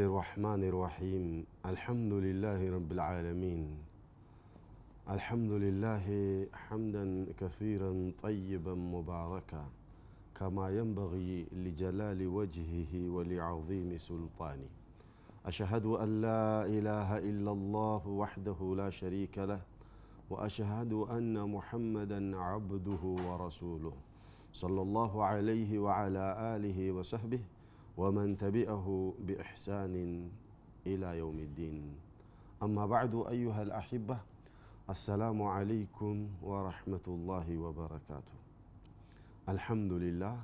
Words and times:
الرحمن 0.00 0.64
الرحيم. 0.64 1.44
الحمد 1.66 2.12
لله 2.12 2.60
رب 2.72 2.90
العالمين. 2.92 3.68
الحمد 5.12 5.52
لله 5.52 6.06
حمدا 6.52 7.04
كثيرا 7.40 7.92
طيبا 8.22 8.74
مباركا 8.74 9.64
كما 10.40 10.72
ينبغي 10.72 11.52
لجلال 11.52 12.20
وجهه 12.26 12.92
ولعظيم 13.12 13.98
سلطانه. 13.98 14.70
أشهد 15.44 15.84
أن 15.84 16.10
لا 16.24 16.64
إله 16.64 17.18
إلا 17.18 17.52
الله 17.52 18.08
وحده 18.08 18.58
لا 18.76 18.88
شريك 18.88 19.36
له 19.38 19.60
وأشهد 20.32 20.92
أن 21.12 21.36
محمدا 21.36 22.20
عبده 22.36 23.02
ورسوله. 23.04 23.92
صلى 24.52 24.80
الله 24.82 25.12
عليه 25.24 25.70
وعلى 25.78 26.24
آله 26.56 26.78
وصحبه 26.92 27.40
ومن 27.97 28.37
تبعه 28.37 28.87
بإحسان 29.19 29.95
إلى 30.87 31.09
يوم 31.17 31.37
الدين 31.39 31.77
أما 32.63 32.85
بعد 32.85 33.13
أيها 33.29 33.61
الأحبة 33.63 34.17
السلام 34.89 35.39
عليكم 35.55 36.15
ورحمة 36.43 37.05
الله 37.07 37.47
وبركاته 37.57 38.37
الحمد 39.49 39.93
لله 40.05 40.35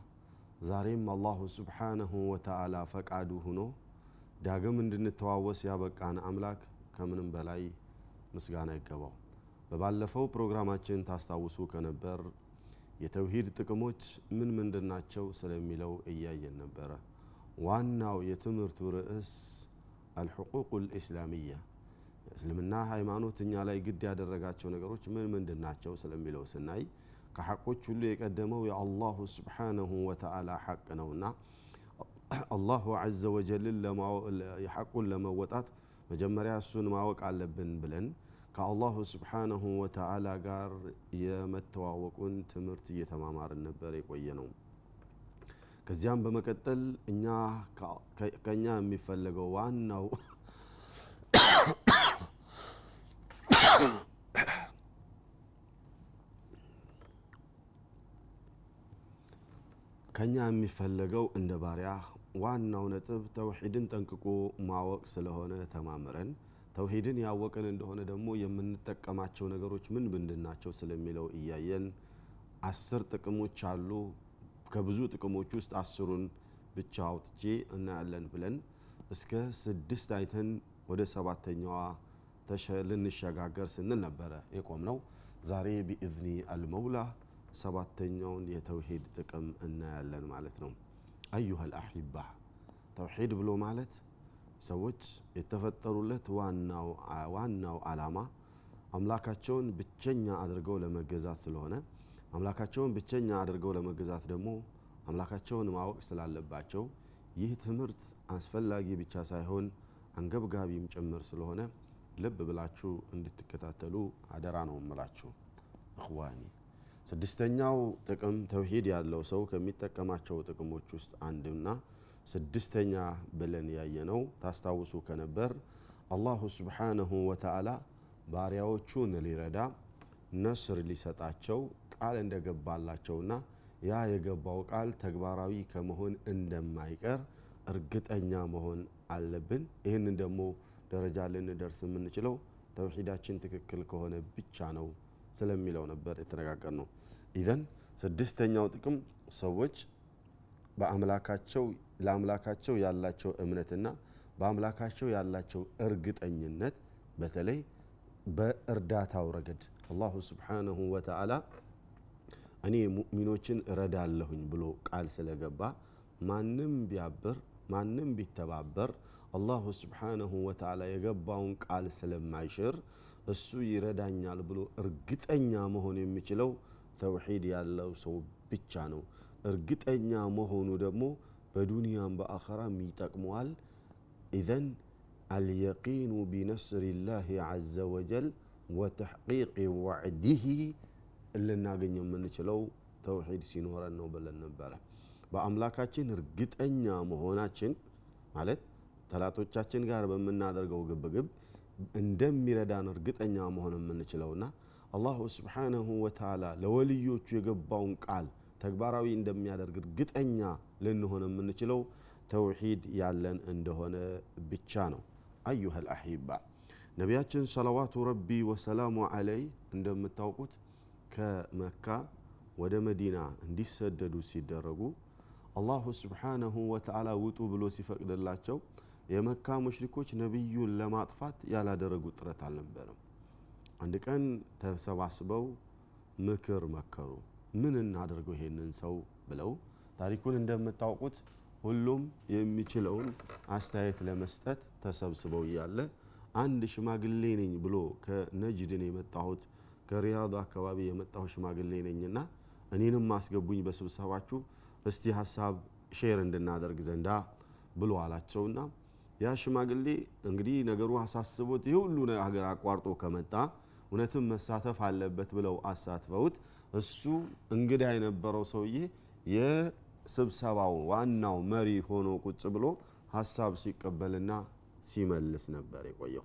ዛሬም 0.61 1.03
አላሁ 1.13 1.39
ስብሓነሁ 1.55 2.11
ወተዓላ 2.29 2.75
ፈቃዱ 2.93 3.31
ሁኖ 3.43 3.59
ዳግም 4.45 4.77
እንድንተዋወስ 4.83 5.59
ያበቃን 5.67 6.17
አምላክ 6.27 6.61
ከምንም 6.95 7.27
በላይ 7.35 7.61
ምስጋና 8.35 8.69
ይገባው 8.77 9.11
በባለፈው 9.69 10.25
ፕሮግራማችን 10.35 11.03
ታስታውሱ 11.09 11.57
ከነበር 11.73 12.21
የተውሂድ 13.03 13.47
ጥቅሞች 13.59 14.01
ምን 14.37 14.49
ምንድን 14.59 14.87
ናቸው 14.93 15.27
ስለሚለው 15.41 15.93
እያየን 16.13 16.55
ነበረ 16.63 16.89
ዋናው 17.58 18.18
የትምህርቱ 18.28 18.78
ርዕስ 18.96 19.30
አልሕቁቁ 20.20 20.70
ልእስላሚያ 20.84 21.54
እስልምና 22.34 22.74
ሃይማኖት 22.90 23.38
እኛ 23.44 23.62
ላይ 23.68 23.78
ግድ 23.86 24.02
ያደረጋቸው 24.08 24.68
ነገሮች 24.74 25.04
ምን 25.14 25.26
ምንድን 25.34 25.60
ናቸው 25.64 25.92
ስለሚለው 26.02 26.44
ስናይ 26.52 26.82
ከሐቆች 27.36 27.82
ሁሉ 27.90 28.02
የቀደመው 28.08 28.62
የአላሁ 28.68 29.18
ስብሓነሁ 29.36 29.90
ወተዓላ 30.08 30.50
ሐቅ 30.64 30.86
ነውና 31.00 31.24
አላሁ 32.54 32.84
አዘ 33.00 33.22
ወጀልን 33.36 33.78
ሐቁን 34.74 35.06
ለመወጣት 35.12 35.66
መጀመሪያ 36.10 36.54
እሱን 36.62 36.86
ማወቅ 36.94 37.20
አለብን 37.28 37.70
ብለን 37.82 38.06
ከአላሁ 38.56 38.96
ስብሓነሁ 39.12 39.62
ወተዓላ 39.82 40.28
ጋር 40.46 40.72
የመተዋወቁን 41.22 42.34
ትምህርት 42.52 42.86
እየተማማርን 42.94 43.62
ነበር 43.68 43.92
የቆየ 43.98 44.34
ነው 44.40 44.48
ከዚያም 45.86 46.22
በመቀጠል 46.24 46.82
እኛ 47.12 47.24
ከእኛ 48.44 48.64
የሚፈለገው 48.76 49.48
ዋናው 49.56 50.06
ከኛ 60.16 60.34
የሚፈለገው 60.46 61.24
እንደ 61.38 61.52
ባሪያ 61.60 61.90
ዋናው 62.42 62.84
ነጥብ 62.92 63.22
ተውሂድን 63.36 63.84
ጠንቅቆ 63.92 64.24
ማወቅ 64.68 65.02
ስለሆነ 65.12 65.52
ተማምረን 65.72 66.30
ተውሂድን 66.76 67.18
ያወቅን 67.24 67.66
እንደሆነ 67.70 68.00
ደግሞ 68.10 68.28
የምንጠቀማቸው 68.40 69.46
ነገሮች 69.54 69.84
ምን 69.94 70.04
ምንድን 70.12 70.40
ናቸው 70.46 70.72
ስለሚለው 70.78 71.26
እያየን 71.38 71.86
አስር 72.68 73.02
ጥቅሞች 73.12 73.58
አሉ 73.70 73.90
ከብዙ 74.72 74.98
ጥቅሞች 75.14 75.50
ውስጥ 75.58 75.72
አስሩን 75.80 76.24
ብቻ 76.76 76.94
አውጥቼ 77.08 77.42
እናያለን 77.76 78.26
ብለን 78.32 78.54
እስከ 79.10 79.32
ስድስት 79.62 80.10
አይተን 80.18 80.50
ወደ 80.90 81.02
ሰባተኛዋ 81.12 81.76
ልንሸጋገር 82.88 83.66
ስንል 83.74 84.00
ነበረ 84.04 84.32
የቆም 84.56 84.80
ነው 84.88 84.96
ዛሬ 85.50 85.68
ቢኢዝኒ 85.88 86.26
አልመውላ 86.54 86.96
ሰባተኛውን 87.62 88.44
የተውሂድ 88.52 89.04
ጥቅም 89.16 89.46
እናያለን 89.66 90.24
ማለት 90.32 90.56
ነው። 90.62 90.70
አዩሃ 91.32 91.60
ልአሒባ 91.70 92.16
ተውሂድ 92.96 93.32
ብሎ 93.38 93.50
ማለት 93.64 93.92
ሰዎች 94.68 95.00
የተፈጠሩለት 95.38 96.26
ዋናው 97.34 97.78
አላማ 97.90 98.18
አምላካቸውን 98.92 99.68
ብቸኛ 99.78 100.26
አድርገው 100.42 100.76
ለመገዛት 100.82 101.38
ስለሆነ 101.44 101.74
አምላካቸውን 102.32 102.94
ብቸኛ 102.96 103.28
አድርገው 103.40 103.72
ለመገዛት 103.76 104.24
ደግሞ 104.30 104.48
አምላካቸውን 105.08 105.68
ማወቅ 105.74 105.98
ስላለባቸው 106.06 106.84
ይህ 107.36 107.52
ትምህርት 107.64 108.00
አስፈላጊ 108.34 108.88
ብቻ 109.00 109.14
ሳይሆን 109.30 109.66
አንገብጋቢም 110.20 110.86
ጭምር 110.94 111.22
ስለሆነ 111.28 111.60
ልብ 112.22 112.38
ብላችሁ 112.48 112.90
እንድትከታተሉ 113.16 113.94
አደራ 114.36 114.56
ነው 114.70 114.76
እምላችሁ 114.82 115.30
እኽዋኒ። 115.98 116.40
ስድስተኛው 117.10 117.78
ጥቅም 118.08 118.36
ተውሂድ 118.52 118.86
ያለው 118.92 119.22
ሰው 119.30 119.42
ከሚጠቀማቸው 119.50 120.36
ጥቅሞች 120.48 120.88
ውስጥ 120.96 121.12
አንድና 121.28 121.66
ስድስተኛ 122.26 122.94
ብለን 123.38 123.68
ያየነው 123.76 124.20
ታስታውሱ 124.42 124.94
ከነበር 125.08 125.52
አላሁ 126.14 126.40
ስብሓነሁ 126.56 127.10
ወተዓላ 127.30 127.68
ባሪያዎቹን 128.26 129.12
ሊረዳ 129.26 129.58
ነስር 130.44 130.78
ሊሰጣቸው 130.90 131.60
ቃል 132.02 132.16
እንደገባላቸውና 132.22 133.32
ያ 133.88 134.00
የገባው 134.10 134.58
ቃል 134.70 134.88
ተግባራዊ 135.02 135.54
ከመሆን 135.72 136.14
እንደማይቀር 136.32 137.20
እርግጠኛ 137.72 138.32
መሆን 138.54 138.80
አለብን። 139.14 139.62
ይህንን 139.86 140.14
ደግሞ 140.22 140.40
ደረጃ 140.92 141.26
ልንደርስ 141.34 141.78
የምንችለው 141.84 142.34
ተውሂዳችን 142.76 143.36
ትክክል 143.44 143.80
ከሆነ 143.90 144.14
ብቻ 144.36 144.68
ነው 144.78 144.86
ስለሚለው 145.38 145.84
ነበር 145.92 146.14
የተነጋገር 146.22 146.72
ነው 146.80 146.86
ኢዘን 147.40 147.60
ስድስተኛው 148.02 148.66
ጥቅም 148.74 148.96
ሰዎች 149.40 149.76
በአምላካቸው 150.78 151.64
ለአምላካቸው 152.06 152.74
ያላቸው 152.84 153.32
እምነትና 153.44 153.86
በአምላካቸው 154.38 155.08
ያላቸው 155.14 155.62
እርግጠኝነት 155.86 156.76
በተለይ 157.18 157.58
በእርዳታው 158.36 159.26
ረገድ 159.36 159.62
አላሁ 159.90 160.14
ስብሓነሁ 160.28 160.78
ወተዓላ 160.94 161.32
እኔ 162.64 162.76
ሙእሚኖችን 162.96 163.58
እረዳለሁኝ 163.70 164.42
ብሎ 164.52 164.64
ቃል 164.88 165.06
ስለገባ 165.14 165.60
ማንም 166.28 166.74
ቢያብር 166.90 167.36
ማንም 167.72 168.10
ቢተባበር 168.18 168.90
الله 169.36 169.64
سبحانه 169.80 170.32
وتعالى 170.46 170.82
የገባውን 170.90 171.52
ቃል 171.64 171.86
ስለማይሽር 171.98 172.76
እሱ 173.32 173.62
ይረዳኛል 173.68 174.40
ብሎ 174.48 174.60
እርግጠኛ 174.82 175.52
መሆን 175.74 175.96
የሚችለው 176.02 176.50
ተውሂድ 177.02 177.44
ያለው 177.52 177.90
ሰው 178.02 178.14
ብቻ 178.50 178.82
ነው። 178.92 179.02
እርግጠኛ 179.50 180.10
መሆኑ 180.36 180.68
ደግሞ 180.82 181.04
በዱንያም 181.54 182.12
በአኸራም 182.18 182.74
ይጠቅመዋል። 182.82 183.48
إذن 184.32 184.66
اليقين 185.30 186.12
بنصر 186.32 186.84
الله 187.06 187.28
عز 187.70 187.86
وجل 187.94 188.26
وتحقيق 188.76 189.54
وعده 189.84 190.44
ልናገኝ 191.40 191.94
የምንችለው 192.00 192.58
ተውሂድ 193.04 193.42
ሲኖረን 193.50 193.94
ነው 194.00 194.06
ብለን 194.14 194.36
ነበረ። 194.44 194.72
በአምላካችን 195.32 196.08
እርግጠኛ 196.16 196.82
መሆናችን 197.10 197.72
ማለት 198.34 198.60
ጠላቶቻችን 199.12 199.82
ጋር 199.90 200.04
በምናደርገው 200.10 200.82
ግብግብ 200.90 201.26
እንደሚረዳን 202.00 202.86
እርግጠኛ 202.92 203.46
መሆን 203.56 203.74
የምንችለውና 203.78 204.44
አላሁ 204.92 205.18
ስብሓነሁ 205.36 205.88
ወተዓላ 206.04 206.44
ለወልዮቹ 206.62 207.26
የገባውን 207.36 207.92
ቃል 208.06 208.26
ተግባራዊ 208.62 209.06
እንደሚያደርግ 209.18 209.76
እርግጠኛ 209.82 210.40
ልንሆን 210.86 211.22
የምንችለው 211.28 211.80
ተውሂድ 212.32 212.82
ያለን 213.00 213.38
እንደሆነ 213.52 213.96
ብቻ 214.50 214.82
ነው። 214.94 215.00
አዩሃ 215.46 215.76
ልአሒባ 215.86 216.28
ነቢያችን 216.98 217.44
ሰለዋቱ 217.52 218.04
ረቢ 218.08 218.28
ወሰላሙ 218.50 218.96
አለይ 219.16 219.42
እንደምታውቁት 219.76 220.52
ከመካ 221.12 221.86
ወደ 222.58 222.74
መዲና 222.86 223.16
እንዲሰደዱ 223.46 224.14
ሲደረጉ 224.28 224.80
አላሁ 225.56 225.84
ስብሓነሁ 226.00 226.54
ወተዓላ 226.72 227.08
ውጡ 227.22 227.38
ብሎ 227.52 227.64
ሲፈቅድላቸው 227.76 228.58
የመካ 229.12 229.56
ሙሽሪኮች 229.64 230.08
ነቢዩን 230.20 230.70
ለማጥፋት 230.80 231.38
ያላደረጉት 231.54 232.14
ጥረት 232.20 232.40
አልነበረም። 232.46 232.98
አንድ 233.80 233.94
ቀን 234.06 234.22
ተሰባስበው 234.62 235.44
ምክር 236.26 236.64
መከሩ። 236.76 237.10
ምን 237.62 237.74
እናደርገው 237.82 238.34
ይሄንን 238.36 238.70
ሰው 238.80 238.94
ብለው 239.28 239.50
ታሪኩን 239.98 240.34
እንደምታውቁት 240.40 241.16
ሁሉም 241.64 242.02
የሚችለውን 242.34 243.08
አስተያየት 243.56 243.98
ለመስጠት 244.08 244.60
ተሰብስበው 244.84 245.42
እያለ 245.48 245.78
አንድ 246.34 246.62
ሽማግሌ 246.72 247.24
ነኝ 247.40 247.52
ብሎ 247.64 247.76
ከነጅድ 248.04 248.56
ነው 248.56 248.82
የመጣሁት 248.86 249.42
ከሪያድ 249.92 250.34
አካባቢ 250.40 250.78
የመጣሁ 250.86 251.22
ሽማግሌ 251.32 251.72
ነኝና 251.86 252.18
እኔንም 252.74 253.08
አስገቡኝ 253.16 253.58
በስብሰባችሁ 253.66 254.38
እስቲ 254.86 255.04
ሀሳብ 255.18 255.54
share 255.98 256.18
እንድናደርግ 256.22 256.78
ዘንዳ 256.86 257.08
ብሎ 257.80 257.92
አላቸውና 258.02 258.58
ያ 259.20 259.32
ሽማግሌ 259.42 259.86
እንግዲህ 260.30 260.56
ነገሩ 260.70 260.90
አሳስቦት 261.02 261.64
ይህ 261.70 261.76
ሁሉ 261.82 261.96
ሀገር 262.24 262.44
አቋርጦ 262.52 262.94
ከመጣ 263.02 263.34
እውነትም 263.90 264.24
መሳተፍ 264.32 264.78
አለበት 264.86 265.30
ብለው 265.38 265.56
አሳትፈውት 265.70 266.36
እሱ 266.80 267.02
እንግዳ 267.56 267.82
የነበረው 267.94 268.44
ሰውዬ 268.52 268.76
የስብሰባው 269.34 270.74
ዋናው 270.90 271.36
መሪ 271.52 271.70
ሆኖ 271.88 272.08
ቁጭ 272.24 272.42
ብሎ 272.54 272.64
ሀሳብ 273.14 273.52
ሲቀበልና 273.62 274.32
ሲመልስ 274.88 275.44
ነበር 275.56 275.82
የቆየው። 275.90 276.24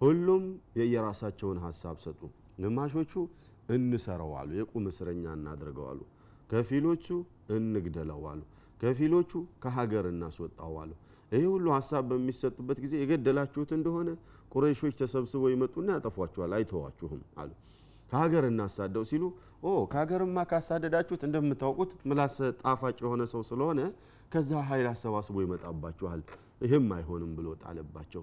ሁሉም 0.00 0.44
የየራሳቸውን 0.78 1.58
ሀሳብ 1.66 1.96
ሰጡ። 2.04 2.20
ግማሾቹ 2.62 3.12
እንሰረው 3.74 4.32
አሉ፣ 4.38 4.50
የቁም 4.58 4.84
እስረኛ 4.90 5.24
እናድርገው 5.38 5.86
አሉ። 5.92 6.00
ከፊሎቹ 6.50 7.06
እንግደለው 7.56 8.22
አሉ። 8.30 8.40
ከፊሎቹ 8.80 9.32
ከሀገር 9.62 10.04
እናስወጣው 10.10 10.74
አሉ። 10.82 10.90
ይህ 11.32 11.44
ሁሉ 11.52 11.66
ሀሳብ 11.76 12.04
በሚሰጡበት 12.10 12.78
ጊዜ 12.84 12.94
የገደላችሁት 13.02 13.70
እንደሆነ 13.76 14.08
ቁረይሾች 14.52 14.94
ተሰብስበው 15.00 15.50
ይመጡና 15.52 15.88
ያጠፏችኋል፣ 15.96 16.52
አይተዋችሁም 16.56 17.22
አሉ። 17.40 17.50
ከሀገር 18.10 18.44
እናሳደው 18.48 19.04
ሲሉ 19.10 19.24
ከሀገርማ 19.90 20.38
ካሳደዳችሁት 20.50 21.22
እንደምታውቁት 21.26 21.90
ምላስ 22.08 22.36
ጣፋጭ 22.60 22.96
የሆነ 23.04 23.22
ሰው 23.32 23.42
ስለሆነ 23.50 23.80
ከዛ 24.32 24.50
ኃይል 24.68 24.86
አሰባስቦ 24.90 25.36
ይመጣባችኋል፣ 25.44 26.20
ይህም 26.64 26.86
አይሆንም 26.96 27.32
ብሎ 27.38 27.48
ጣለባቸው። 27.62 28.22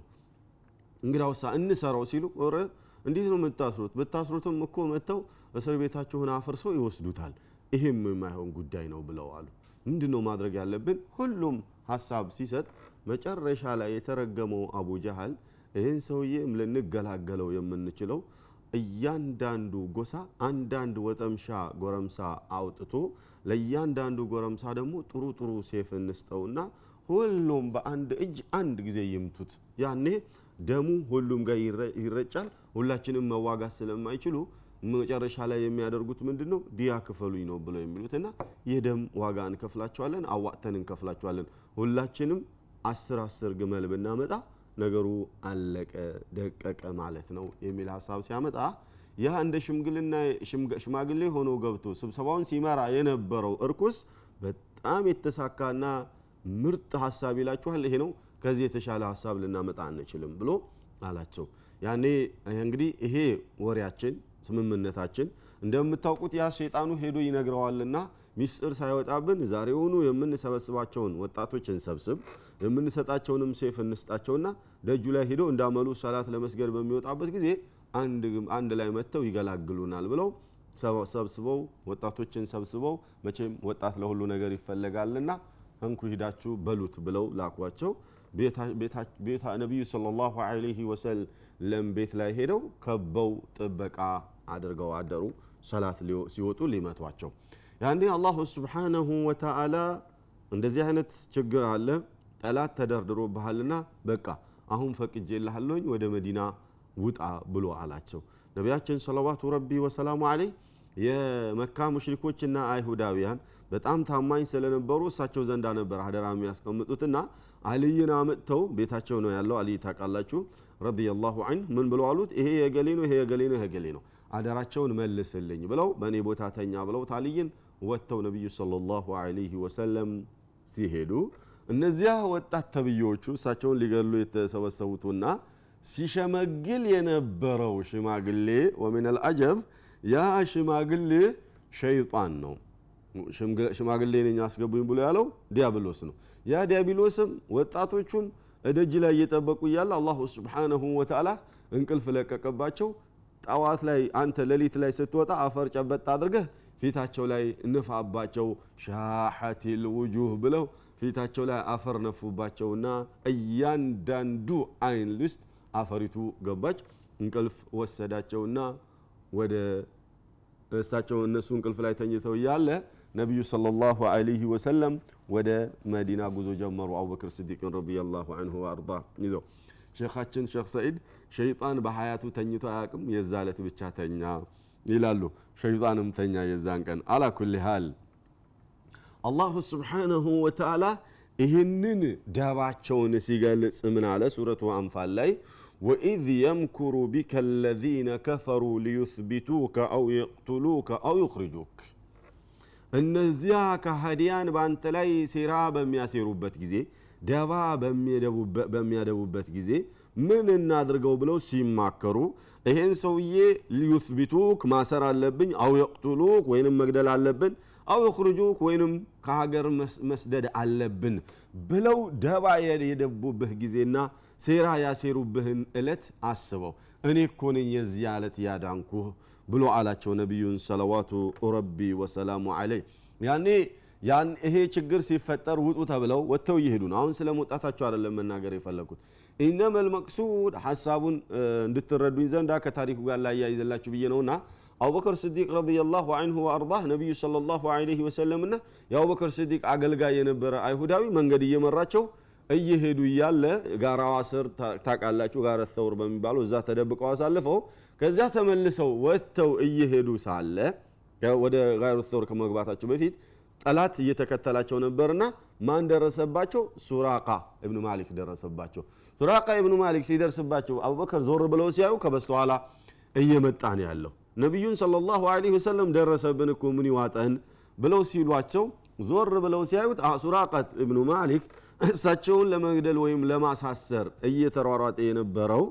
እንግዳውሳ 1.04 1.44
እንሰራው 1.58 2.04
ሲሉ 2.12 2.24
ረ 2.54 2.58
እንዴት 3.06 3.28
ነው 3.32 3.38
የምታስሩት? 3.40 3.92
ብታስሩትም 4.00 4.58
እኮ 4.66 4.78
መጥተው 4.92 5.20
እስር 5.60 5.76
ቤታችሁን 5.82 6.30
አፍርሰው 6.36 6.72
ይወስዱታል። 6.78 7.34
ይህም 7.74 8.00
የማይሆን 8.10 8.50
ጉዳይ 8.58 8.86
ነው 8.94 9.02
ብለው 9.08 9.28
አሉ። 9.38 9.48
ምንድን 9.86 10.12
ነው 10.14 10.22
ማድረግ 10.28 10.54
ያለብን? 10.60 10.98
ሁሉም 11.18 11.56
ሀሳብ 11.90 12.26
ሲሰጥ 12.38 12.66
መጨረሻ 13.10 13.64
ላይ 13.80 13.90
የተረገመው 13.96 14.64
አቡ 14.80 14.98
ጃህል 15.06 15.32
ይህን 15.76 16.00
ሰውዬም 16.08 16.52
ልንገላገለው 16.60 17.50
የምንችለው 17.56 18.20
እያንዳንዱ 18.74 19.74
ጎሳ 19.96 20.14
አንዳንድ 20.48 20.96
ወጠምሻ 21.06 21.48
ጎረምሳ 21.82 22.18
አውጥቶ 22.58 22.94
ለእያንዳንዱ 23.50 24.20
ጎረምሳ 24.32 24.64
ደግሞ 24.80 24.96
ጥሩ 25.12 25.24
ጥሩ 25.40 25.50
ሴፍ 25.70 25.90
እንስጠውና 26.00 26.58
ሁሉም 27.10 27.66
በአንድ 27.76 28.10
እጅ 28.24 28.38
አንድ 28.58 28.78
ጊዜ 28.88 29.00
ይምቱት። 29.12 29.52
ያኔ 29.84 30.06
ደሙ 30.62 30.88
ሁሉም 31.12 31.42
ጋር 31.48 31.58
ይረጫል። 32.02 32.48
ሁላችንም 32.76 33.26
መዋጋት 33.32 33.74
ስለማይችሉ 33.78 34.36
መጨረሻ 34.94 35.38
ላይ 35.52 35.60
የሚያደርጉት 35.64 36.20
ምንድን 36.28 36.50
ነው? 36.54 36.60
ዲያ 36.78 36.92
ክፈሉኝ 37.08 37.44
ነው 37.50 37.58
ብለው 37.66 37.82
የሚሉትና 37.84 38.28
የደም 38.72 39.02
ዋጋ 39.22 39.48
እንከፍላቸዋለን፣ 39.50 40.26
አዋጥተን 40.36 40.76
እንከፍላቸዋለን። 40.80 41.48
ሁላችንም 41.78 42.40
አስር 42.86 43.20
አስር 43.26 43.52
ግመል 43.60 43.86
ብናመጣ 43.92 44.34
ነገሩ 44.82 45.08
አለቀ 45.50 45.94
ደቀቀ 46.38 46.82
ማለት 47.00 47.28
ነው 47.38 47.46
የሚል 47.66 47.90
ሀሳብ 47.96 48.20
ሲያመጣ 48.28 48.58
ያ 49.18 49.30
እንደ 49.44 49.56
ሽምግልና 49.66 50.16
ሽማግሌ 50.84 51.22
ሆኖ 51.36 51.50
ገብቶ 51.64 51.86
ስብሰባውን 52.02 52.44
ሲመራ 52.50 52.80
የነበረው 52.96 53.54
እርኩስ 53.66 53.98
በጣም 54.40 55.04
የተሳካና 55.12 55.86
ምርጥ 56.60 56.92
ሀሳብ 57.04 57.36
ይላችኋል፣ 57.42 57.82
ይሄ 57.88 57.96
ነው፣ 58.04 58.10
ከዚህ 58.44 58.64
የተሻለ 58.68 59.02
ሀሳብ 59.12 59.36
ልናመጣ 59.42 59.80
አንችልም 59.88 60.32
ብሎ 60.40 60.50
አላቸው። 61.08 61.46
ያኔ 61.82 62.06
እንግዲህ 62.58 62.90
ይሄ 63.06 63.16
ወሬያችን 63.66 64.14
ስምምነታችን 64.48 65.28
እንደምታውቁት 65.66 66.34
ያ 66.40 66.46
ሸይጣኑ 66.58 66.90
ሄዶ 67.02 67.18
ይነግረዋልና 67.26 67.98
ሚስጥር 68.40 68.74
ሳይወጣብን 68.80 69.40
ዛሬውኑ 69.52 69.96
የምንሰበስባቸውን 70.06 71.14
ወጣቶች 71.22 71.66
እንሰብስብ፣ 71.74 72.18
የምንሰጣቸውንም 72.64 73.52
ሴፍ 73.60 73.78
እንስጣቸውና 73.84 74.48
ደጁ 74.88 75.06
ላይ 75.16 75.26
ሄዶ 75.32 75.42
እንዳመሉ 75.54 75.88
ሰላት 76.02 76.28
ለመስገድ 76.34 76.70
በሚወጣበት 76.76 77.32
ጊዜ 77.36 77.48
አንድ 78.58 78.72
ላይ 78.80 78.90
መጥተው 78.98 79.24
ይገላግሉናል 79.28 80.08
ብለው 80.12 80.30
ሰብስበው 81.14 81.60
ወጣቶችን 81.90 82.44
ሰብስበው 82.52 82.96
መቼም 83.26 83.54
ወጣት 83.70 83.96
ለሁሉ 84.02 84.22
ነገር 84.34 84.52
ይፈለጋልና 84.56 85.32
እንኩ 85.88 86.02
ሂዳችሁ 86.12 86.52
በሉት 86.66 86.96
ብለው 87.06 87.26
ላኳቸው። 87.40 87.92
ነቢዩ 89.62 89.82
ሰለላሁ 89.92 90.34
ዐለይሂ 90.48 90.80
ወሰለም 90.92 91.86
ቤት 91.96 92.12
ላይ 92.20 92.32
ሄደው 92.40 92.62
ከበው 92.86 93.32
ጥበቃ 93.58 93.98
አድርገው 94.56 94.92
አደሩ። 95.00 95.24
ሰላት 95.70 96.00
ሲወጡ 96.34 96.60
ሊመቷቸው 96.74 97.32
ያኔ 97.82 98.02
አላሁ 98.14 98.38
ስብሓነሁ 98.54 99.10
ወተዓላ 99.28 99.76
እንደዚህ 100.52 100.82
አይነት 100.88 101.12
ችግር 101.36 101.64
አለ፣ 101.70 101.88
ጠላት 102.42 102.72
ተደርድሮብሃልና 102.80 103.74
በቃ 104.10 104.26
አሁን 104.74 104.92
ፈቅጄልሃለሁኝ 105.00 105.86
ወደ 105.94 106.04
መዲና 106.16 106.40
ውጣ 106.98 107.20
ብሎ 107.54 107.66
አላቸው። 107.82 108.22
ነቢያችን 108.56 108.98
ሰለዋቱ 109.06 109.52
ረቢ 109.56 109.72
ወሰላሙ 109.86 110.22
አለይህ 110.32 110.52
የመካ 110.98 111.88
ሙሽሪኮችና 111.96 112.58
አይሁዳውያን 112.74 113.40
በጣም 113.72 114.00
ታማኝ 114.10 114.44
ስለነበሩ 114.52 115.02
እሳቸው 115.12 115.44
ዘንዳ 115.50 115.68
ነበር 115.80 116.00
አደራ 116.06 116.26
የሚያስቀምጡትና 116.36 117.18
አልይን 117.72 118.12
አምጥተው 118.18 118.62
ቤታቸው 118.78 119.18
ነው 119.26 119.32
ያለው። 119.38 119.56
አልይ 119.62 119.78
ታውቃላችሁ፣ 119.86 120.40
ረዲየላሁ 120.88 121.38
ዐንሁ 121.48 121.66
ምን 121.78 121.88
ብለው 121.92 122.06
አሉት? 122.10 122.32
ይሄ 122.40 122.48
የገሌ 122.62 122.88
ነው፣ 123.00 123.04
ይሄ 123.08 123.14
የገሌ 123.22 123.42
ነው፣ 123.52 123.58
የገሌ 123.64 123.86
ነው፣ 123.98 124.04
አደራቸውን 124.38 124.92
መልስልኝ 125.00 125.62
ብለው 125.72 125.88
በእኔ 126.02 126.16
ቦታ 126.28 126.42
ተኛ 126.58 126.84
ብለው 126.90 127.02
አልይን 127.18 127.48
ወጥተው 127.82 128.20
ነቢዩ 128.28 128.46
ሰለላሁ 128.56 129.06
ዐለይሂ 129.20 129.52
ወሰለም 129.64 130.10
ሲሄዱ 130.72 131.12
እነዚያ 131.70 132.12
ወጣት 132.34 132.66
ተብዬዎቹ 132.76 133.26
እሳቸውን 133.38 133.78
ሊገሉ 133.82 134.12
የተሰበሰቡትና 134.22 135.24
ሲሸመግል 135.86 136.84
የነበረው 136.94 137.76
ሽማግሌ 137.90 138.48
ወሚነል 138.84 139.18
አጀብ 139.30 139.58
ያ 140.04 140.18
ሽማግሌ 140.52 141.12
ሸይጣን 141.74 142.34
ነው። 142.44 142.54
ሽማግሌ 143.78 144.14
ነኝ 144.28 144.38
አስገቡኝ 144.48 144.84
ብሎ 144.90 144.98
ያለው 145.08 145.26
ዲያብሎስ 145.56 146.00
ነው። 146.08 146.16
ያ 146.46 146.64
ዲያብሎስም 146.72 147.30
ወጣቶቹም 147.56 148.26
እደጅ 148.64 148.94
ላይ 149.04 149.14
እየጠበቁ 149.16 149.62
እያለ 149.70 149.92
አላሁ 150.00 150.20
ስብሓነሁ 150.36 150.84
ወተዓላ 151.00 151.30
እንቅልፍ 151.78 152.06
ለቀቀባቸው። 152.16 152.90
ጠዋት 153.44 153.82
ላይ 153.90 154.02
አንተ 154.22 154.38
ሌሊት 154.52 154.76
ላይ 154.84 154.92
ስትወጣ 154.98 155.32
አፈር 155.44 155.68
ጨበጥ 155.76 156.06
አድርገህ 156.16 156.46
ፊታቸው 156.82 157.26
ላይ 157.32 157.44
ንፋባቸው። 157.74 158.48
ሻሐቲል 158.84 159.84
ውጁህ 159.98 160.32
ብለው 160.44 160.66
ፊታቸው 161.00 161.44
ላይ 161.50 161.60
አፈር 161.74 161.98
ነፉባቸውና 162.06 162.86
እያንዳንዱ 163.32 164.50
አይን 164.88 165.12
ውስጥ 165.22 165.40
አፈሪቱ 165.74 166.16
ገባች። 166.48 166.80
እንቅልፍ 167.20 167.56
ወሰዳቸውና 167.80 168.60
ወደ 169.34 169.54
እሳቸው 170.80 171.20
እነሱ 171.28 171.48
እንቅልፍ 171.58 171.80
ላይ 171.86 171.94
ተኝተው 172.00 172.34
እያለ 172.40 172.68
ነቢዩ 173.16 173.40
ሰለላሁ 173.52 174.00
ዐለይሂ 174.12 174.42
ወሰለም 174.52 174.94
ወደ 175.30 175.50
መዲና 175.94 176.22
ጉዞ 176.36 176.50
ጀመሩ። 176.62 176.90
አቡበክር 177.00 177.30
ስዲቅን 177.38 177.72
ረዲየላሁ 177.78 178.28
ዐንሁ 178.38 178.56
ወአርዳ 178.64 178.92
ይዘው 179.24 179.44
ሼኻችን 180.00 180.46
ሼክ 180.54 180.68
ሰዒድ 180.74 180.98
ሸይጣን 181.36 181.78
በሀያቱ 181.86 182.24
ተኝቶ 182.36 182.64
አያውቅም፣ 182.72 183.04
የዛ 183.16 183.32
ዕለት 183.44 183.60
ብቻ 183.66 183.90
ተኛ 183.98 184.22
ይላሉ። 184.86 185.22
ሸይጣንም 185.62 186.10
ተኛ 186.18 186.36
የዛን 186.50 186.82
ቀን። 186.88 187.00
على 187.14 187.24
حال 187.66 187.88
الله 189.24 189.54
سبحانه 189.70 190.26
وتعالى 190.44 190.84
ይህንን 191.40 192.02
ደባቸውን 192.36 193.14
ሲገልጽ 193.26 193.80
ምን 193.94 194.06
አለ? 194.12 194.22
ሱረቱ 194.36 194.62
አንፋል 194.78 195.12
ላይ 195.18 195.32
وإذ 195.82 196.26
يمكر 196.38 196.96
بك 197.12 197.34
الذين 197.42 198.10
كفروا 198.26 198.64
ليثبتوك 198.86 199.76
أو 199.96 200.04
يقتلوك 200.16 201.00
أو 201.10 201.16
يخرجوك 201.22 201.76
እነዚያ 202.94 203.58
ከሃዲያን 203.84 204.48
በአንተ 204.56 204.84
ላይ 204.96 205.10
ሴራ 205.34 205.54
በሚያሴሩበት 205.76 206.56
ጊዜ 206.64 206.76
ደባ 207.22 207.52
በሚያደቡበት 208.74 209.48
ጊዜ 209.58 209.72
ምን 210.28 210.48
እናድርገው 210.56 211.14
ብለው 211.22 211.38
ሲማከሩ 211.48 212.18
ይሄን 212.66 212.94
ሰውዬ 213.02 213.36
ሊዩስቢቱክ 213.80 214.62
ማሰር 214.72 215.04
አለብኝ፣ 215.10 215.52
አው 215.64 215.74
የቅቱሉክ 215.80 216.46
ወይንም 216.52 216.76
መግደል 216.82 217.08
አለብን፣ 217.14 217.54
አው 217.88 218.02
የኽርጁክ 218.06 218.58
ወይንም 218.68 218.92
ከሀገር 219.26 219.66
መስደድ 220.10 220.46
አለብን 220.62 221.16
ብለው 221.70 221.98
ደባ 222.26 222.46
የደቡብህ 222.84 223.52
ጊዜና 223.62 223.96
ሴራ 224.40 224.68
ያሴሩብህን 224.84 225.62
እለት 225.80 226.04
አስበው። 226.30 226.74
እኔ 227.04 227.18
እኮ 227.28 227.52
ነኝ 227.56 227.68
የዚያ 227.76 228.14
ዕለት 228.20 228.38
ያዳንኩህ 228.46 229.08
ብሎ 229.48 229.64
አላቸው 229.76 230.12
ነቢዩን 230.20 230.58
ሰለዋቱ 230.66 231.12
ረቢ 231.56 231.80
ወሰላሙ 232.02 232.46
አለይ። 232.58 232.82
ያኔ 233.22 233.48
ይሄ 234.44 234.56
ችግር 234.76 235.00
ሲፈጠር 235.08 235.58
ውጡ 235.64 235.80
ተብለው 235.90 236.20
ወጥተው 236.32 236.58
እየሄዱ 236.62 236.84
ነው። 236.92 236.98
አሁን 237.00 237.14
ስለ 237.18 237.30
መውጣታቸው 237.38 237.86
አይደለም 237.88 238.14
መናገር 238.20 238.54
የፈለግኩት። 238.56 239.00
ኢነመል 239.40 239.88
መቅሱድ 239.94 240.54
ሀሳቡን 240.64 241.16
እንድትረዱኝ 241.68 242.26
ዘንዳ 242.34 242.52
ከታሪኩ 242.64 243.00
ጋር 243.10 243.20
ላይ 243.26 243.36
ያይዘላችሁ 243.44 243.92
ብዬ 243.94 244.06
ነውና 244.14 244.32
አቡበክር 244.82 245.16
ስዲቅ 245.22 245.48
ረዲየላሁ 245.58 246.08
ዐንሁ 246.18 246.38
ወአርዳህ 246.46 246.82
ነቢዩ 246.92 247.12
ሰለላሁ 247.22 247.62
ዐለይሂ 247.74 248.00
ወሰለምና 248.08 248.54
የአቡበክር 248.92 249.30
ስዲቅ 249.38 249.62
አገልጋይ 249.74 250.14
የነበረ 250.20 250.54
አይሁዳዊ 250.68 251.06
መንገድ 251.18 251.42
እየመራቸው 251.48 252.04
እየሄዱ 252.50 253.00
እያለ 253.10 253.44
ጋራዋ 253.82 254.14
ስር 254.30 254.46
ታውቃላችሁ፣ 254.86 255.40
ጋረ 255.48 255.62
ተውር 255.74 255.94
በሚባለው 256.00 256.42
እዛ 256.46 256.62
ተደብቀው 256.68 257.08
አሳልፈው 257.12 257.58
ከዚያ 258.02 258.28
ተመልሰው 258.36 258.92
ወጥተው 259.06 259.52
እየሄዱ 259.66 260.10
ሳለ 260.26 260.58
ወደ 261.42 261.56
ጋሩ 261.82 262.00
ተውር 262.12 262.26
ከመግባታቸው 262.30 262.88
በፊት 262.92 263.14
ጠላት 263.64 263.94
እየተከተላቸው 264.04 264.78
ነበርና 264.86 265.24
ማን 265.68 265.84
ደረሰባቸው? 265.92 266.62
ሱራቃ 266.86 267.28
እብኑ 267.66 267.78
ማሊክ 267.86 268.10
ደረሰባቸው። 268.20 268.84
ሱራቃ 269.22 269.48
እብኑ 269.62 269.74
ማሊክ 269.82 270.04
ሲደርስባቸው 270.10 270.76
አቡበከር 270.88 271.22
ዞር 271.28 271.44
ብለው 271.54 271.70
ሲያዩ 271.78 271.96
ከበስተኋላ 272.04 272.52
እየመጣ 273.22 273.62
ነው 273.78 273.86
ያለው። 273.90 274.12
ነቢዩን 274.44 274.76
ሰለላሁ 274.82 275.22
ዐለይሂ 275.32 275.52
ወሰለም 275.58 275.90
ደረሰብን 275.98 276.50
እኮ 276.54 276.64
ምን 276.78 276.86
ይዋጠን 276.90 277.34
ብለው 277.78 278.02
ሲሏቸው 278.12 278.66
ዞር 279.10 279.32
ብለው 279.46 279.62
ሲያዩት 279.72 280.00
ሱራቃት 280.24 280.70
እብኑ 280.84 281.00
ማሊክ 281.10 281.44
እሳቸውን 281.88 282.48
ለመግደል 282.52 282.98
ወይም 283.04 283.22
ለማሳሰር 283.30 284.08
እየተሯሯጠ 284.30 284.98
የነበረው 285.08 285.64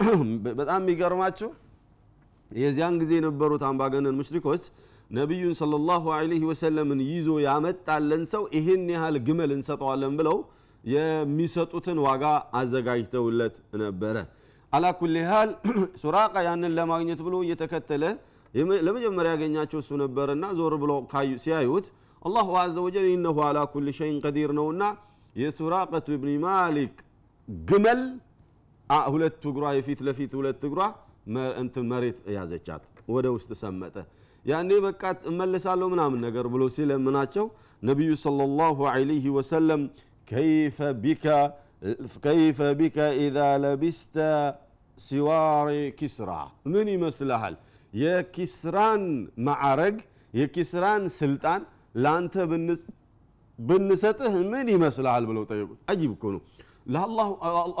በጣም 0.60 0.80
የሚገርማቸው 0.82 1.50
የዚያን 2.50 2.96
ጊዜ 3.02 3.12
የነበሩት 3.18 3.62
አምባገነን 3.68 4.18
ሙሽሪኮች 4.20 4.64
ነቢዩን 5.10 5.54
ሰለላሁ 5.60 6.04
ዐለይሂ 6.14 6.42
ወሰለምን 6.50 7.00
ይዞ 7.08 7.28
ያመጣለን 7.44 8.22
ሰው 8.32 8.42
ይህን 8.56 8.84
ያህል 8.94 9.16
ግመል 9.26 9.50
እንሰጠዋለን 9.56 10.14
ብለው 10.20 10.38
የሚሰጡትን 10.84 11.98
ዋጋ 12.06 12.24
አዘጋጅተውለት 12.60 13.54
ነበረ። 13.82 14.16
አላኩል 14.72 15.14
ያህል 15.22 15.50
ሱራቃ 16.02 16.34
ያንን 16.48 16.72
ለማግኘት 16.78 17.20
ብሎ 17.26 17.34
እየተከተለ 17.46 18.02
ለመጀመሪያ 18.86 19.30
ያገኛቸው 19.34 19.78
እሱ 19.82 19.90
ነበርና 20.02 20.44
ዞር 20.58 20.74
ብሎ 20.82 20.92
ሲያዩት 21.44 21.86
አላሁ 22.22 22.48
አዘ 22.60 22.76
ወጀል 22.86 23.06
ኢነሁ 23.12 23.38
አላ 23.48 23.58
ኩል 23.72 23.88
ሸይን 23.98 24.16
ቀዲር 24.24 24.50
ነውና 24.58 24.82
የሱራቀቱ 25.36 26.06
ብኒ 26.22 26.32
ማሊክ 26.44 26.94
ግመል 27.66 28.00
ሁለት 29.08 29.42
እግሯ 29.50 29.64
የፊት 29.76 30.00
ለፊት 30.06 30.32
ሁለት 30.38 30.62
እግሯ 30.68 30.80
እንትን 31.62 31.84
መሬት 31.92 32.18
ያዘቻት፣ 32.36 32.84
ወደ 33.14 33.26
ውስጥ 33.36 33.50
ሰመጠ። 33.62 33.96
ያኔ 34.46 34.70
በቃ 34.84 35.02
እመለሳለሁ 35.30 35.86
ምናምን 35.94 36.20
ነገር 36.26 36.46
ብሎ 36.52 36.62
ሲለምናቸው 36.74 37.46
ነቢዩ 37.82 38.10
ሰለላሁ 38.24 38.76
ዐለይሂ 38.92 39.24
ወሰለም 39.36 39.82
ከይፈ 40.28 40.78
ቢከ 42.78 42.96
ኢዛ 43.20 43.38
ለቢስተ 43.64 44.16
ሲዋሪ 44.98 45.70
ኪስራ 45.98 46.30
ምን 46.72 46.86
ይመስልሃል? 46.94 47.54
የኪስራን 47.92 49.02
ማዕረግ 49.46 49.96
የኪስራን 50.34 51.02
ስልጣን 51.18 51.60
ለአንተ 51.94 52.34
ብንሰጥህ 53.58 54.34
ምን 54.52 54.66
ይመስልሃል 54.74 55.24
ብለው 55.30 55.44
ጠየቁት። 55.50 55.78
አጂብ 55.92 56.10
እኮ 56.16 56.24
ነው። 56.34 56.40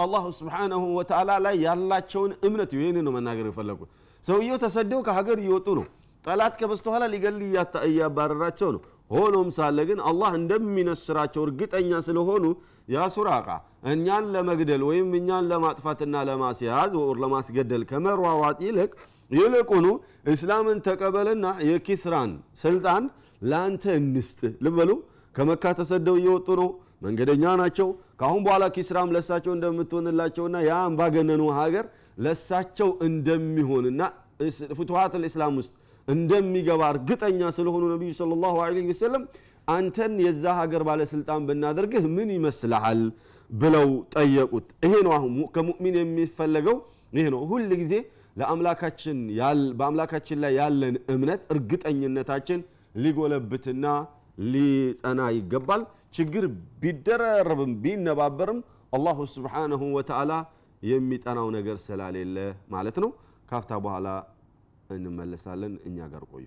አላሁ 0.04 0.24
ስብሓነሁ 0.38 0.82
ወተዓላ 0.98 1.30
ላይ 1.44 1.54
ያላቸውን 1.66 2.32
እምነት 2.46 2.70
ይህን 2.76 2.98
ነው 3.06 3.12
መናገር 3.16 3.46
የፈለጉት። 3.50 3.90
ሰውየው 4.24 4.58
ተሰደው 4.64 5.00
ከሀገር 5.08 5.38
እየወጡ 5.42 5.68
ነው። 5.78 5.86
ጠላት 6.26 6.54
ከበስተኋላ 6.60 7.04
ሊገል 7.12 7.36
እያባረራቸው 7.88 8.70
ነው። 8.74 8.80
ሆኖም 9.10 9.48
ሳለ 9.56 9.78
ግን 9.88 9.98
አላህ 10.10 10.30
እንደሚነስራቸው 10.38 11.42
እርግጠኛ 11.46 11.90
ስለሆኑ 12.06 12.44
ያ 12.88 13.04
ሱራቃ 13.14 13.48
እኛን 13.92 14.24
ለመግደል 14.34 14.82
ወይም 14.88 15.10
እኛን 15.18 15.44
ለማጥፋትና 15.50 16.24
ለማስያዝ 16.28 16.94
ወር 17.00 17.18
ለማስገደል 17.24 17.82
ከመሯሯጥ 17.90 18.58
ይልቅ 18.66 18.90
ይልቁኑ 19.30 19.86
እስላምን 20.32 20.80
ተቀበልና 20.86 21.46
የኪስራን 21.68 22.32
ስልጣን 22.62 23.04
ለአንተ 23.42 23.84
እንስጥ 24.00 24.42
ልበሉ። 24.66 24.90
ከመካ 25.34 25.64
ተሰደው 25.78 26.16
እየወጡ 26.20 26.48
ነው። 26.60 26.68
መንገደኛ 27.02 27.44
ናቸው። 27.60 27.88
ከአሁን 28.20 28.42
በኋላ 28.44 28.64
ኪስራም 28.76 29.08
ለሳቸው 29.14 29.52
እንደምትሆንላቸውና 29.56 30.56
ያ 30.68 30.74
አምባገነኑ 30.86 31.42
ሀገር 31.58 31.86
ለሳቸው 32.24 32.88
እንደሚሆንና 33.08 34.00
ፍትሀት 34.78 35.14
ልእስላም 35.22 35.54
ውስጥ 35.60 35.72
እንደሚገባ 36.08 36.82
እርግጠኛ 36.94 37.40
ስለሆኑ 37.56 37.84
ነቢዩ 37.94 38.10
ሰለላሁ 38.20 38.54
ዐለይሂ 38.64 38.86
ወሰለም 38.92 39.22
አንተን 39.68 40.12
የዛ 40.24 40.44
ሀገር 40.60 40.82
ባለስልጣን 40.88 41.46
ብናደርግህ 41.48 42.04
ምን 42.16 42.28
ይመስልሃል 42.36 43.00
ብለው 43.50 43.88
ጠየቁት። 44.14 44.66
ይሄ 44.84 44.92
ነው 45.06 45.12
አሁን 45.16 45.32
ከሙእሚን 45.56 45.96
የሚፈለገው 46.00 46.76
ይሄ 47.16 47.24
ነው። 47.34 47.42
ሁል 47.50 47.64
ጊዜ 47.82 47.94
በአምላካችን 49.78 50.38
ላይ 50.42 50.52
ያለን 50.58 50.96
እምነት 51.14 51.42
እርግጠኝነታችን 51.54 52.60
ሊጎለብትና 52.96 53.86
ሊጠና 54.46 55.20
ይገባል። 55.36 55.82
ችግር 56.16 56.44
ቢደረርብም 56.82 57.72
ቢነባበርም 57.82 58.58
አላሁ 58.92 59.18
ስብሓነሁ 59.34 59.82
ወተዓላ 59.96 60.32
የሚጠናው 60.82 61.48
ነገር 61.56 61.76
ስላሌለ 61.86 62.36
ማለት 62.74 62.96
ነው። 63.04 63.10
ካፍታ 63.48 63.72
በኋላ 63.84 64.08
እንመለሳለን። 64.90 65.74
እኛ 65.88 65.98
ጋር 66.12 66.24
ቆዩ። 66.32 66.46